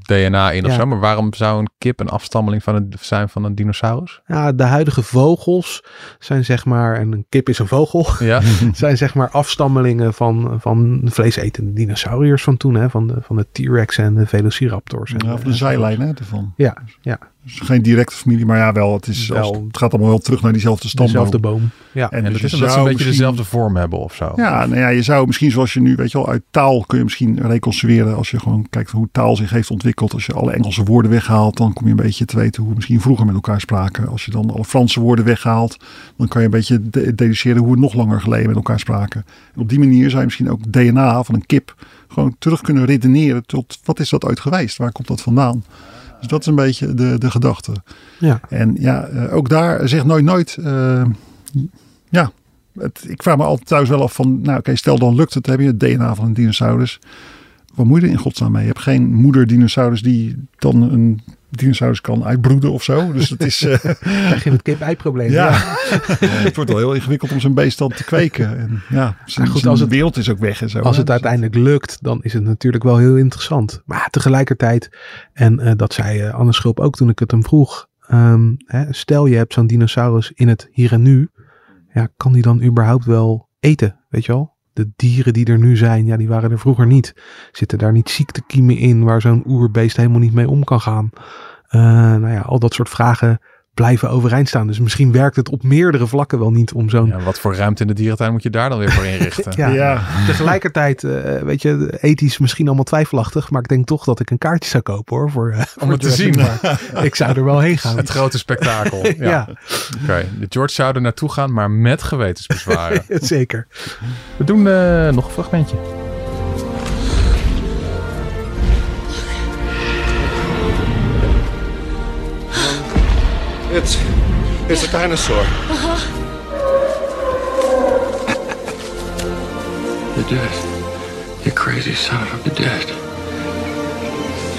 [0.05, 0.85] DNA in of zo.
[0.85, 4.21] Maar waarom zou een kip een afstammeling van een, zijn van een dinosaurus?
[4.25, 5.83] Ja, de huidige vogels
[6.19, 8.41] zijn zeg maar, en een kip is een vogel, Ja,
[8.73, 12.75] zijn zeg maar afstammelingen van, van vleesetende dinosauriërs van toen.
[12.75, 15.13] Hè, van de, van de T-Rex en de Velociraptors.
[15.13, 16.53] En, Ja, of de en- zijlijn hè, ervan.
[16.55, 18.93] Ja, ja, Dus geen directe familie, maar ja, wel.
[18.93, 19.37] Het, is Wel.
[19.37, 21.13] als, het gaat allemaal wel terug naar diezelfde stamboom.
[21.13, 21.69] dezelfde boom.
[21.91, 24.15] Ja, En en dus dat is omdat ze zou een beetje dezelfde vorm hebben of
[24.15, 24.31] zo.
[24.35, 26.97] Ja, nou ja, je zou misschien zoals je nu, weet je wel, uit taal kun
[26.97, 28.15] je misschien reconstrueren.
[28.15, 30.13] Als je gewoon kijkt hoe taal zich heeft ontwikkeld.
[30.13, 32.75] Als je alle Engelse woorden weghaalt, dan kom je een beetje te weten hoe we
[32.75, 34.07] misschien vroeger met elkaar spraken.
[34.07, 35.77] Als je dan alle Franse woorden weghaalt,
[36.17, 39.25] dan kan je een beetje de- deduceren hoe we nog langer geleden met elkaar spraken.
[39.55, 41.75] En op die manier zou je misschien ook DNA van een kip
[42.07, 44.77] gewoon terug kunnen redeneren tot wat is dat ooit geweest?
[44.77, 45.63] Waar komt dat vandaan?
[46.19, 47.71] Dus dat is een beetje de, de gedachte.
[48.19, 48.39] ja.
[48.49, 50.57] En ja, eh, ook daar zegt nooit nooit.
[50.63, 51.05] eh,
[52.09, 52.31] ja,
[52.79, 55.45] het, ik vraag me altijd thuis wel af van, nou oké, stel dan lukt het,
[55.45, 56.99] heb je het DNA van een dinosaurus.
[57.75, 58.61] Wat moet je er in godsnaam mee?
[58.61, 63.11] Je hebt geen moeder dinosaurus die dan een dinosaurus kan uitbroeden of zo.
[63.13, 63.63] Dus dat is...
[63.63, 65.31] Uh, Krijg je het kip-ei-probleem.
[65.31, 65.51] Ja.
[66.47, 68.57] het wordt wel heel ingewikkeld om zo'n beest dan te kweken.
[68.59, 70.79] En ja, zijn, goed, zijn als het- beeld is ook weg en zo.
[70.79, 71.01] Als hè.
[71.01, 73.81] het uiteindelijk lukt, dan is het natuurlijk wel heel interessant.
[73.85, 74.89] Maar tegelijkertijd,
[75.33, 77.87] en eh, dat zei eh, Anne Schulp ook toen ik het hem vroeg.
[78.07, 81.29] ehm, hè, stel je hebt zo'n dinosaurus in het hier en nu.
[81.93, 83.99] Ja, kan die dan überhaupt wel eten?
[84.09, 84.56] Weet je wel?
[84.77, 87.15] De dieren die er nu zijn, ja, die waren er vroeger niet.
[87.51, 91.09] Zitten daar niet ziektekiemen in waar zo'n oerbeest helemaal niet mee om kan gaan?
[91.67, 93.39] Eh, nou ja, al dat soort vragen
[93.77, 94.67] blijven overeind staan.
[94.67, 97.81] Dus misschien werkt het op meerdere vlakken wel niet om zo'n Ja, wat voor ruimte
[97.81, 99.53] in de dierentuin moet je daar dan weer voor inrichten?
[99.55, 99.67] Ja.
[99.67, 104.29] Ja, Tegelijkertijd, eh, weet je, ethisch misschien allemaal twijfelachtig, maar ik denk toch dat ik
[104.29, 105.31] een kaartje zou kopen hoor.
[105.31, 106.35] Voor, eh, voor het te zien.
[107.01, 107.97] Ik zou er wel heen gaan.
[107.97, 109.05] Het grote spektakel.
[109.17, 109.29] Ja.
[109.29, 109.47] ja,
[110.03, 113.03] Oké, de George zou er naartoe gaan, maar met gewetensbezwaren.
[113.21, 113.67] zeker.
[114.37, 115.75] We doen eh, nog een fragmentje.
[123.79, 123.95] It's
[124.71, 125.37] it's a dinosaur.
[125.37, 125.97] Uh-huh.
[130.15, 131.45] You're dead.
[131.45, 132.89] You crazy son of a dead.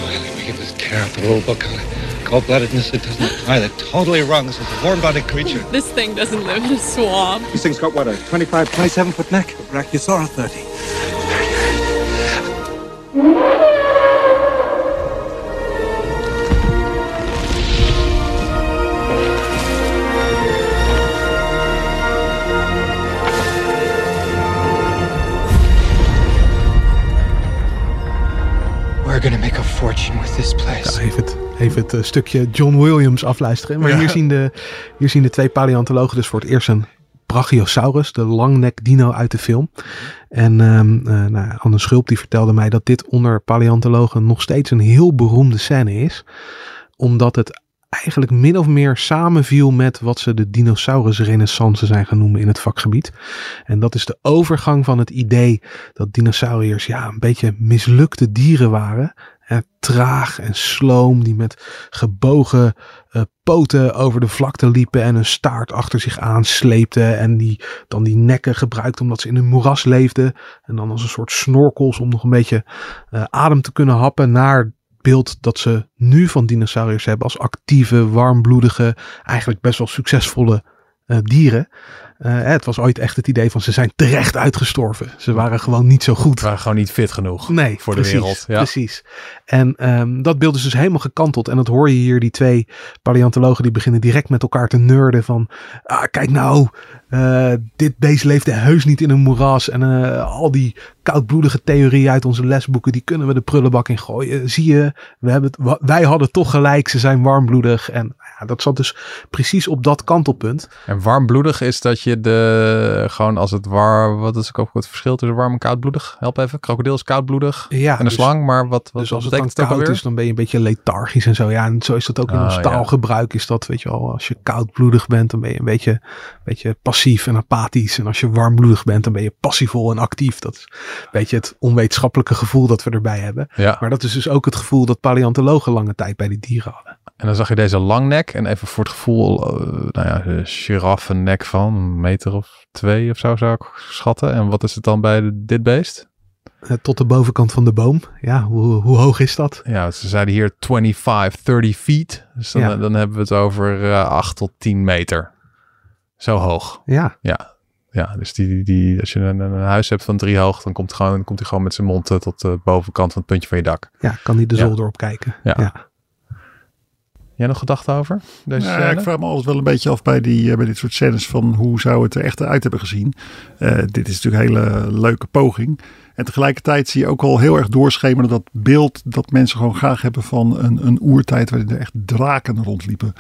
[0.04, 1.86] Let me get this tear out the rule book on it.
[2.24, 3.58] Cold-bloodedness, it doesn't apply.
[3.58, 4.46] They're totally wrong.
[4.46, 5.58] This is a warm-blooded creature.
[5.70, 7.42] This thing doesn't live in a swamp.
[7.50, 9.48] This thing's got what, a 25, 27 foot neck?
[9.72, 10.78] Brachiosaurus 30.
[31.58, 33.80] Even het, eh, stukje John Williams afluisteren.
[33.80, 34.50] Maar hier, zien de,
[34.98, 36.84] hier zien de twee paleontologen dus voor het eerst een
[37.26, 39.70] Brachiosaurus, de langnek dino uit de film.
[40.28, 44.70] En ehm eh, nou, Anne Schulp die vertelde mij dat dit onder paleontologen nog steeds
[44.70, 46.24] een heel beroemde scène is.
[46.96, 52.48] Omdat het eigenlijk min of meer samenviel met wat ze de dinosaurusrenaissance zijn genoemd in
[52.48, 53.12] het vakgebied.
[53.64, 58.70] En dat is de overgang van het idee dat dinosauriërs ja, een beetje mislukte dieren
[58.70, 59.14] waren.
[59.80, 62.74] Traag en sloom, die met gebogen
[63.10, 67.18] eh, poten over de vlakte liepen en een staart achter zich aansleepten.
[67.18, 70.32] En die dan die nekken gebruikten omdat ze in een moeras leefden.
[70.62, 72.64] En dan als een soort snorkels om nog een beetje
[73.10, 78.08] eh, adem te kunnen happen naar beeld dat ze nu van dinosauriërs hebben als actieve,
[78.08, 80.64] warmbloedige, eigenlijk best wel succesvolle
[81.06, 81.68] eh, dieren.
[82.18, 85.10] Eh, het was ooit echt het idee van ze zijn terecht uitgestorven.
[85.16, 86.40] Ze waren gewoon niet zo goed.
[86.40, 88.44] We waren gewoon niet fit genoeg Nee, voor precies, de wereld.
[88.48, 88.56] Ja.
[88.56, 89.04] Precies.
[89.44, 91.48] En ehm, dat beeld is dus helemaal gekanteld.
[91.48, 92.66] En dat hoor je hier, die twee
[93.02, 95.48] paleontologen die beginnen direct met elkaar te nerden van...
[95.84, 96.68] Ah, kijk nou,
[97.08, 99.68] eh, dit beest leefde heus niet in een moeras.
[99.68, 100.76] En eh, al die
[101.12, 104.50] koudbloedige theorieën uit onze lesboeken, die kunnen we de prullenbak in gooien.
[104.50, 107.90] Zie je, we hebben het, wij hadden toch gelijk, ze zijn warmbloedig.
[107.90, 108.96] En ja, dat zat dus
[109.30, 110.68] precies op dat kantelpunt.
[110.86, 115.16] En warmbloedig is dat je de, gewoon als het warm, wat is ook het verschil
[115.16, 116.16] tussen warm en koudbloedig?
[116.18, 119.24] Help even, krokodil is koudbloedig Ja, en een dus- slang, maar wat, wat, dus als
[119.24, 121.50] het dan het koud is, dan ben je een beetje lethargisch en zo.
[121.50, 123.34] Ja, en zo is dat ook in Ah, ons taalgebruik.
[123.34, 126.02] Is dat, weet je wel, als je koudbloedig bent, dan ben je een beetje,
[126.44, 127.98] beetje passief en apathisch.
[127.98, 130.38] En als je warmbloedig bent, dan ben je passievol en actief.
[130.38, 133.48] Dat is een beetje het onwetenschappelijke gevoel dat we erbij hebben.
[133.54, 136.72] Ja, Maar dat is dus ook het gevoel dat paleontologen lange tijd bij die dieren
[136.72, 136.98] hadden.
[137.16, 140.46] en dan zag je deze langnek en even voor het gevoel, eh, nou ja, een
[140.46, 144.32] giraffennek van een meter of twee of zo zou ik schatten.
[144.32, 146.08] En wat is het dan bij de- dit beest?
[146.60, 148.00] Eh, Tot de bovenkant van de boom.
[148.20, 149.60] Ja, hoe, hoe hoog is dat?
[149.64, 152.26] Ja, ze zeiden hier 25, 30 feet.
[152.34, 152.76] Dus dan, Ja.
[152.76, 155.30] dan hebben we het over eh 8 tot 10 meter.
[156.16, 156.82] Zo hoog.
[156.84, 157.56] Ja, Ja,
[158.06, 161.24] dus die, die, als je een, een huis hebt van drie hoog, dan komt, gewoon,
[161.24, 163.64] komt hij gewoon met zijn mond eh, tot de bovenkant van het puntje van je
[163.64, 163.90] dak.
[164.00, 164.66] ja kan die de Ja.
[164.66, 165.34] zolder op kijken.
[165.42, 165.54] Ja.
[165.58, 165.87] ja.
[167.38, 170.02] Jij nog gedachten over deze Nou, ja, ik vraag me altijd wel een beetje af
[170.02, 172.80] bij, die, eh, bij dit soort scènes van hoe zou het er echt uit hebben
[172.80, 173.14] gezien.
[173.58, 175.80] Eh, dit is natuurlijk een hele leuke poging.
[176.14, 180.02] En tegelijkertijd zie je ook al heel erg doorschemeren dat beeld dat mensen gewoon graag
[180.02, 183.12] hebben van een, een oertijd waarin er echt draken rondliepen.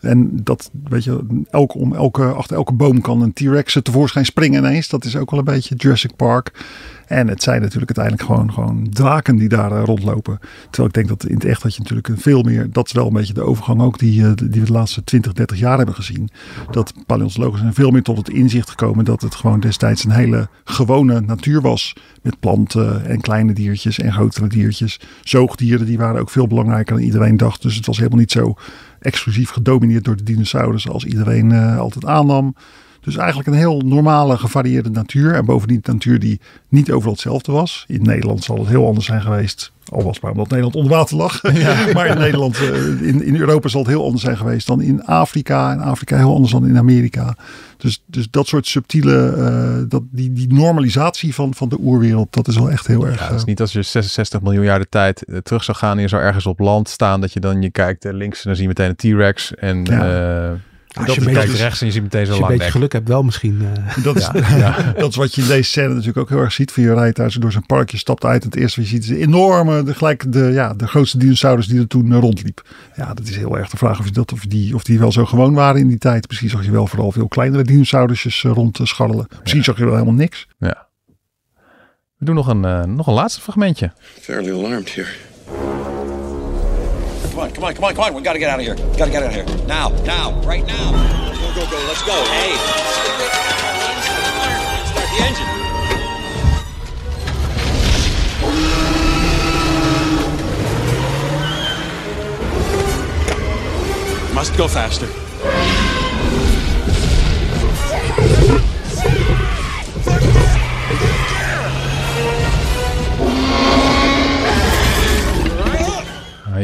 [0.00, 4.64] En dat, weet je, elke, om elke, achter elke boom kan een T-Rex tevoorschijn springen
[4.64, 4.88] ineens.
[4.88, 6.52] Dat is ook wel een beetje Jurassic Park.
[7.06, 10.38] En het zijn natuurlijk uiteindelijk gewoon, gewoon draken die daar eh, rondlopen.
[10.62, 12.72] Terwijl ik denk dat in het echt had je natuurlijk veel meer.
[12.72, 15.32] Dat is wel een beetje de overgang ook die, eh, die we de laatste 20,
[15.32, 16.28] 30 jaar hebben gezien.
[16.70, 20.48] Dat paleontologen zijn veel meer tot het inzicht gekomen dat het gewoon destijds een hele
[20.64, 21.94] gewone natuur was.
[22.22, 25.00] Met planten en kleine diertjes en grotere diertjes.
[25.22, 27.62] Zoogdieren die waren ook veel belangrijker dan iedereen dacht.
[27.62, 28.54] Dus het was helemaal niet zo
[29.00, 32.54] exclusief gedomineerd door de dinosaurussen als iedereen eh, altijd aannam.
[33.06, 35.34] Dus eigenlijk een heel normale, gevarieerde natuur.
[35.34, 37.84] En bovendien natuur die niet overal hetzelfde was.
[37.88, 39.72] In Nederland zal het heel anders zijn geweest.
[39.88, 41.42] Al was het maar omdat Nederland onder water lag.
[41.94, 45.04] maar in Nederland, eh, in, in Europa zal het heel anders zijn geweest dan in
[45.04, 45.72] Afrika.
[45.72, 47.36] En Afrika heel anders dan in Amerika.
[47.76, 52.48] Dus, dus dat soort subtiele, eh, dat, die, die normalisatie van, van de oerwereld, dat
[52.48, 53.18] is wel echt heel erg.
[53.18, 55.96] Ja, het is eh, niet als je 66 miljoen jaar de tijd terug zou gaan
[55.96, 58.54] en je zou ergens op land staan, dat je dan je kijkt links en dan
[58.54, 60.58] zie je meteen een T-Rex en Ja.
[60.96, 62.72] Als dat je kijkt rechts en je ziet meteen Als zo'n je een lang beetje
[62.78, 63.66] geluk hebt, wel misschien.
[63.74, 64.28] eh, Dat is,
[64.96, 66.72] dat is wat je in deze scène natuurlijk ook heel erg ziet.
[66.72, 68.42] Van je rijdt daar zo door zo'n parkje, stapt uit.
[68.42, 71.18] En het eerste wat je ziet is een enorme, de, gelijk de, ja, de grootste
[71.18, 72.62] dinosaurus die er toen eh, rondliep.
[72.96, 75.12] Ja, dat is heel erg de vraag of, je dat, of, die, of die wel
[75.12, 76.28] zo gewoon waren in die tijd.
[76.28, 79.26] Misschien zag je wel vooral veel kleinere dinosaurusjes eh, rond eh, scharrelen.
[79.40, 80.46] Misschien zag je wel helemaal niks.
[80.58, 80.86] Ja.
[82.16, 83.92] We doen nog een, nog een laatste fragmentje.
[84.20, 85.08] Fairly alarmed here.
[87.30, 88.14] Come on, come on, come on, come on.
[88.14, 88.76] We gotta get out of here.
[88.96, 89.66] Gotta get out of here.
[89.66, 90.92] Now, now, right now.
[91.54, 91.78] Go, go, go.
[91.86, 92.24] Let's go.
[92.32, 92.56] Hey.
[94.92, 95.46] Start the engine.
[104.34, 105.06] Must go faster.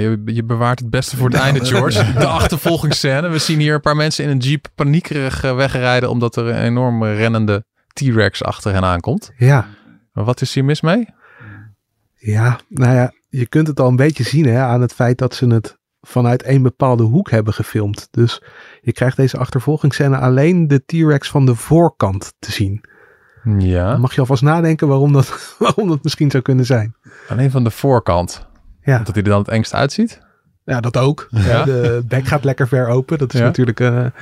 [0.02, 2.12] Je, je bewaart het beste voor het einde, George.
[2.18, 3.28] De achtervolgingsscène.
[3.28, 6.62] We zien hier een paar mensen in een jeep paniekerig eh, wegrijden omdat er een
[6.62, 9.32] enorm rennende T-Rex achter hen aankomt.
[9.36, 9.66] ja.
[10.12, 11.08] Maar wat is hier mis mee?
[12.14, 15.34] Ja, nou ja, je kunt het al een beetje zien hè, aan het feit dat
[15.34, 18.08] ze het vanuit een bepaalde hoek hebben gefilmd.
[18.10, 18.42] Dus
[18.80, 22.84] je krijgt deze achtervolgingsscène alleen de T-Rex van de voorkant te zien.
[23.58, 26.94] Ja, Dan mag je alvast nadenken waarom dat, waarom dat misschien zou kunnen zijn.
[27.28, 28.46] alleen van de voorkant.
[28.82, 30.20] Ja, Dat hij er dan het engst uitziet.
[30.64, 31.26] ja dat ook.
[31.30, 31.64] Ja.
[31.64, 33.18] De bek gaat lekker ver open.
[33.18, 33.46] Dat is Ja.
[33.46, 34.12] natuurlijk een,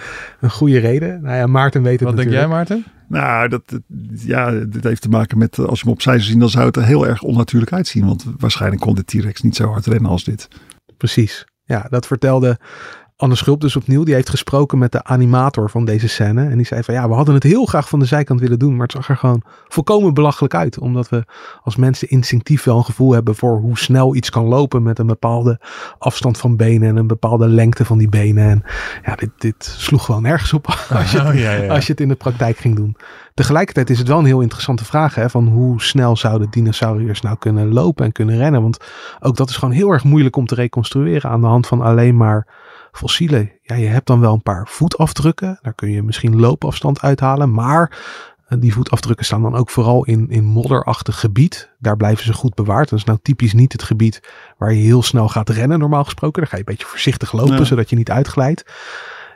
[0.40, 1.22] een goede reden.
[1.22, 2.68] Nou ja, Maarten weet het Wat denk jij, natuurlijk.
[2.68, 2.92] Maarten?
[3.08, 3.80] Nou, dat, dat-
[4.24, 6.66] ja, dit heeft te maken met eh, als je hem opzij zou zien, dan zou
[6.66, 8.06] het er heel erg onnatuurlijk uitzien.
[8.06, 10.48] Want waarschijnlijk kon de T-Rex niet zo hard rennen als dit.
[10.96, 11.44] Precies.
[11.64, 12.58] Ja, dat vertelde
[13.20, 14.04] Anne Schulp dus opnieuw.
[14.04, 16.48] Die heeft gesproken met de animator van deze scène.
[16.48, 18.72] En die zei van ja, we hadden het heel graag van de zijkant willen doen.
[18.72, 20.78] Maar het zag er gewoon volkomen belachelijk uit.
[20.78, 21.24] Omdat we
[21.62, 24.82] als mensen instinctief wel een gevoel hebben voor hoe snel iets kan lopen.
[24.82, 25.60] Met een bepaalde
[25.98, 28.48] afstand van benen en een bepaalde lengte van die benen.
[28.48, 28.62] En
[29.04, 31.74] ja, dit, dit sloeg gewoon nergens op als je, het, Oh, ja, ja.
[31.74, 32.96] als je het in de praktijk ging doen.
[33.34, 35.14] Tegelijkertijd is het wel een heel interessante vraag.
[35.14, 38.62] Hè, van hoe snel zouden dinosauriërs nou kunnen lopen en kunnen rennen?
[38.62, 38.78] Want
[39.20, 42.16] ook dat is gewoon heel erg moeilijk om te reconstrueren aan de hand van alleen
[42.16, 42.46] maar
[42.92, 43.52] fossielen.
[43.62, 45.58] Ja, je hebt dan wel een paar voetafdrukken.
[45.62, 47.52] Daar kun je misschien loopafstand uithalen.
[47.52, 47.98] Maar
[48.46, 51.70] eh, die voetafdrukken staan dan ook vooral in, in modderachtig gebied.
[51.78, 52.88] Daar blijven ze goed bewaard.
[52.88, 54.20] Dat is nou typisch niet het gebied
[54.58, 56.40] waar je heel snel gaat rennen normaal gesproken.
[56.40, 57.64] Daar ga je een beetje voorzichtig lopen, Ja.
[57.64, 58.72] zodat je niet uitglijdt.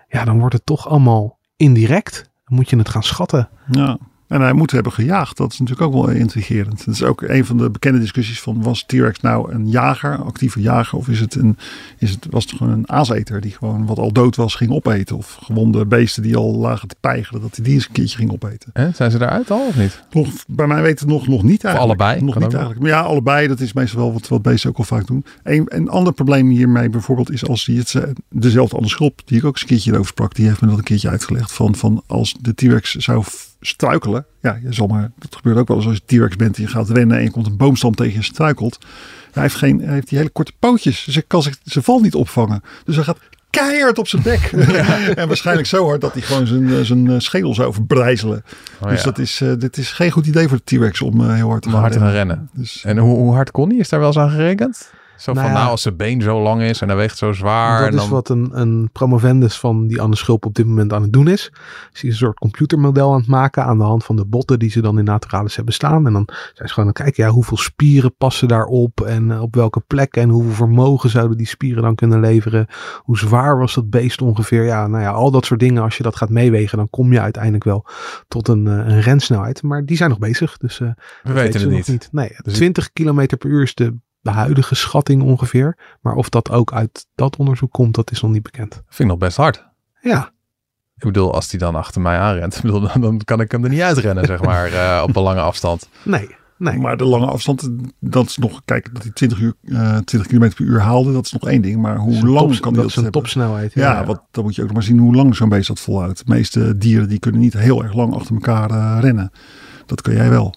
[0.09, 2.31] Ja, dan wordt het toch allemaal indirect.
[2.45, 3.49] Dan moet je het gaan schatten.
[3.71, 3.99] Ja.
[4.27, 5.37] En hij moet hebben gejaagd.
[5.37, 6.85] Dat is natuurlijk ook wel intrigerend.
[6.85, 10.61] Dat is ook een van de bekende discussies van was T-Rex nou een jager, actieve
[10.61, 11.57] jager, of is het een,
[11.99, 15.17] is het, was het gewoon een aaseter die gewoon wat al dood was ging opeten,
[15.17, 18.33] of gewonde beesten die al lagen te pijgeren, dat hij die eens een keertje ging
[18.33, 18.73] opeten.
[18.95, 20.05] Zijn ze eruit al of niet?
[20.11, 22.01] Nog, bij mij weten nog, nog niet eigenlijk.
[22.01, 22.25] allebei?
[22.25, 22.81] Nog niet eigenlijk.
[22.81, 23.49] Maar ja, allebei.
[23.49, 25.25] Dat is meestal wel wat, wat beesten ook al vaak doen.
[25.43, 29.39] Een, een ander probleem hiermee bijvoorbeeld is als die het, eh, dezelfde Anne Schulp, die
[29.39, 31.53] ik ook eens een keertje over sprak, die heeft me dat een keertje uitgelegd.
[31.53, 33.25] Van, van als de T-Rex zou
[33.67, 34.27] struikelen.
[34.41, 36.69] Ja, je zal maar, dat gebeurt ook wel eens als je T-Rex bent en je
[36.69, 38.79] gaat rennen en je komt een boomstam tegen en struikelt.
[39.33, 41.05] Hij heeft, geen, hij heeft die hele korte pootjes.
[41.05, 42.63] Dus hij kan zich zijn val niet opvangen.
[42.85, 43.19] Dus hij gaat
[43.51, 44.41] keihard op zijn bek.
[45.21, 48.45] en waarschijnlijk zo hard dat hij gewoon zijn, eh, zijn eh, schedel zou verbrijzelen.
[48.81, 49.05] Oh, dus ja.
[49.05, 51.71] dat is, eh, dit is geen goed idee voor de T-Rex om heel hard te
[51.71, 52.37] gaan hard te gaan rennen.
[52.37, 52.51] rennen.
[52.53, 53.79] Dus, En hoe, hoe hard kon hij?
[53.79, 54.93] Is daar wel eens aan gerekend?
[55.17, 55.61] Zo Nou van, ja.
[55.61, 57.79] nou, als zijn been zo lang is en hij weegt zo zwaar.
[57.79, 58.11] dat en is dan...
[58.11, 61.43] wat een, een promovendus van die Anne Schulp op dit moment aan het doen is.
[61.93, 64.71] Ze is een soort computermodel aan het maken aan de hand van de botten die
[64.71, 66.07] ze dan in Naturalis hebben staan.
[66.07, 69.43] En dan zijn ze gewoon aan het kijken, ja, hoeveel spieren passen daarop en eh,
[69.43, 72.67] op welke plek en hoeveel vermogen zouden die spieren dan kunnen leveren.
[72.99, 74.65] Hoe zwaar was dat beest ongeveer?
[74.65, 75.83] Ja, nou ja, al dat soort dingen.
[75.83, 77.87] Als je dat gaat meewegen, dan kom je uiteindelijk wel
[78.29, 79.63] tot een, eh, een rensnelheid.
[79.63, 80.89] Maar die zijn nog bezig, dus eh,
[81.23, 82.09] We weten het nog niet.
[82.13, 85.79] Nee, Dus- 20 kilometer per uur is de, de huidige schatting ongeveer.
[86.01, 88.73] Maar of dat ook uit dat onderzoek komt, dat is nog niet bekend.
[88.75, 89.65] Vind ik nog best hard.
[90.01, 90.31] Ja,
[90.97, 93.71] Ik bedoel, als hij dan achter mij aanrent, bedoel, dan, dan kan ik hem er
[93.71, 95.89] niet uitrennen, zeg maar, eh, op een lange afstand.
[96.05, 96.79] nee, nee.
[96.79, 100.39] Maar de lange afstand, dat is nog, kijk, dat hij 20, uur, eh 20 km
[100.55, 101.81] per uur haalde, dat is nog één ding.
[101.83, 103.21] Maar hoe lang top- kan dat dat is een hebben?
[103.23, 103.73] topsnelheid.
[103.75, 106.19] Ja, wat, dan moet je ook nog maar zien hoe lang zo'n beest dat volhoudt.
[106.27, 109.31] De meeste dieren die kunnen niet heel erg lang achter elkaar eh, rennen.
[109.87, 110.55] Dat kun jij wel.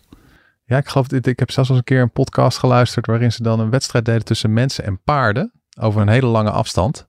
[0.69, 3.43] Ja, ik geloof, ik heb zelfs al eens een keer een podcast geluisterd waarin ze
[3.43, 7.07] dan een wedstrijd deden tussen mensen en paarden over een hele lange afstand.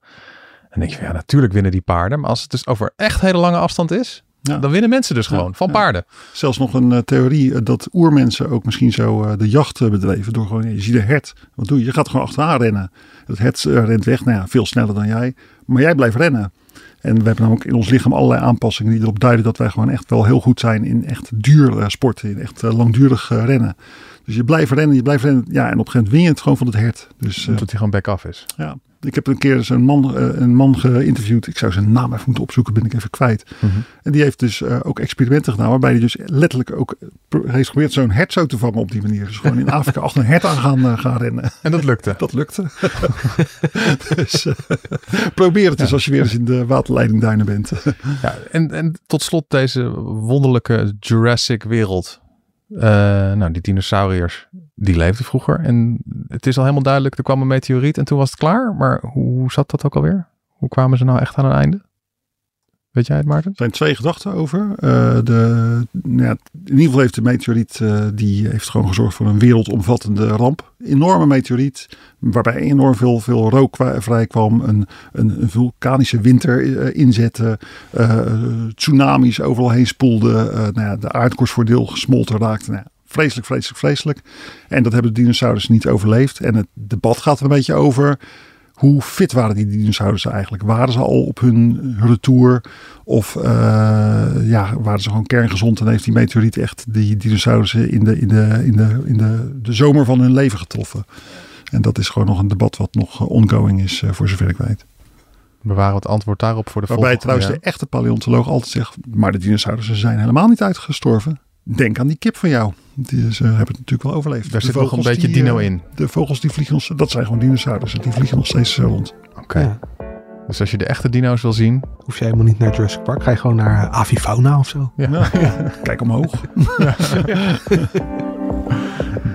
[0.70, 2.20] En denk je, van, ja, natuurlijk winnen die paarden.
[2.20, 4.58] Maar als het dus over echt hele lange afstand is, Ja.
[4.58, 5.72] Dan winnen mensen dus gewoon van ja.
[5.72, 6.04] paarden.
[6.32, 10.32] Zelfs nog een eh, theorie eh, dat oermensen ook misschien zo eh, de jacht bedreven.
[10.32, 11.32] Door gewoon, je ziet een hert.
[11.54, 11.84] Wat doe je?
[11.84, 12.90] Je gaat gewoon achteraan rennen.
[13.26, 15.34] Het hert rent weg, nou ja, veel sneller dan jij.
[15.66, 16.52] Maar jij blijft rennen.
[17.00, 19.90] En we hebben namelijk in ons lichaam allerlei aanpassingen die erop duiden dat wij gewoon
[19.90, 22.30] echt wel heel goed zijn in echt duur eh, sporten.
[22.30, 23.76] In echt eh, langdurig eh, rennen.
[24.24, 25.44] Dus je blijft rennen, je blijft rennen.
[25.50, 27.08] Ja, en op een gegeven moment win je het gewoon van het hert.
[27.18, 28.46] Dus Omdat hij gewoon back-off is.
[28.56, 31.46] ja, ik heb een keer zo'n man, eh, een man geïnterviewd.
[31.46, 33.44] Ik zou zijn naam even moeten opzoeken, ben ik even kwijt.
[33.60, 33.78] Mhm.
[34.02, 35.70] En die heeft dus eh, ook experimenten gedaan.
[35.70, 36.94] Waarbij hij dus letterlijk ook
[37.46, 39.26] heeft geprobeerd zo'n hert zo te vangen op die manier.
[39.26, 41.50] Dus gewoon in Afrika achter een hert aan gaan, eh, gaan rennen.
[41.62, 42.14] En dat lukte.
[42.18, 42.64] Dat lukte.
[44.16, 44.46] dus
[45.34, 47.72] probeer het dus als je weer eens in de waterleidingduinen bent.
[48.22, 52.20] Ja, en, en tot slot deze wonderlijke Jurassic wereld.
[52.68, 54.48] Nou, die dinosauriërs,
[54.80, 55.60] die leefden vroeger.
[55.60, 58.74] En het is al helemaal duidelijk, er kwam een meteoriet en toen was het klaar.
[58.74, 60.26] Maar hoe zat dat ook alweer?
[60.46, 61.86] Hoe kwamen ze nou echt aan een einde?
[62.90, 63.50] Weet jij het, Maarten?
[63.50, 64.70] Er zijn twee gedachten over.
[64.76, 69.14] Eh, de, nou ja, in ieder geval heeft de meteoriet, eh, die heeft gewoon gezorgd
[69.14, 70.72] voor een wereldomvattende ramp.
[70.84, 71.88] Enorme meteoriet,
[72.18, 74.60] waarbij enorm veel, veel rook kwa- vrij kwam.
[74.60, 77.58] Een, een, vulkanische winter eh, inzette.
[78.74, 80.34] tsunamis overal heen spoelden.
[80.54, 82.70] nou ja, de aardkorst voor deel gesmolten raakte.
[82.70, 84.20] Nou vreselijk, vreselijk, vreselijk.
[84.68, 86.40] En dat hebben de dinosaurus niet overleefd.
[86.40, 88.18] En het debat gaat er een beetje over...
[88.78, 90.62] Hoe fit waren die dinosaurussen eigenlijk?
[90.62, 92.64] Waren ze al op hun retour?
[93.04, 98.04] Of eh, ja, waren ze gewoon kerngezond en heeft die meteoriet echt die dinosaurussen in
[98.04, 101.04] de, in de, in de, in de, de zomer van hun leven getroffen?
[101.70, 104.48] En dat is gewoon nog een debat wat nog eh, ongoing is, eh, voor zover
[104.48, 104.84] ik weet.
[105.62, 107.58] We het antwoord daarop voor de Waarbij volgende trouwens jaar.
[107.58, 111.40] de echte paleontoloog altijd zegt, maar de dinosaurussen zijn helemaal niet uitgestorven.
[111.76, 112.72] Denk aan die kip van jou.
[112.94, 114.50] Die ze hebben het natuurlijk wel overleefd.
[114.52, 115.82] Daar De zit nog een beetje die, dino eh, in.
[115.94, 118.00] De vogels die vliegen, nog- dat zijn gewoon dinosaurussen.
[118.02, 119.14] Die vliegen nog steeds eh, rond.
[119.38, 119.60] Oké.
[119.60, 119.78] Ja.
[120.46, 123.22] Dus als je de echte dino's wil zien, Hoef je helemaal niet naar Jurassic Park.
[123.22, 124.92] Ga je gewoon naar eh, Avifauna of zo.
[124.96, 125.28] Ja.
[125.82, 126.32] Kijk omhoog.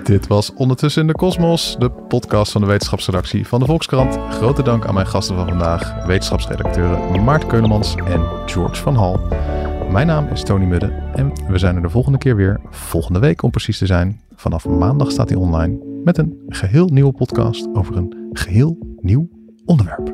[0.04, 4.17] Dit was Ondertussen in de Kosmos, de podcast van de wetenschapsredactie van de Volkskrant.
[4.30, 9.19] Grote dank aan mijn gasten van vandaag, wetenschapsredacteuren Maarten Keulemans en George van Hal.
[9.91, 13.41] Mijn naam is Tony Mudde en we zijn er de volgende keer weer, volgende week
[13.41, 14.22] om precies te zijn.
[14.36, 19.30] Vanaf maandag staat hij online met een geheel nieuwe podcast over een geheel nieuw
[19.65, 20.13] onderwerp.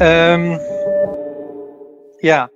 [0.00, 0.58] Ehm,
[2.20, 2.50] ja.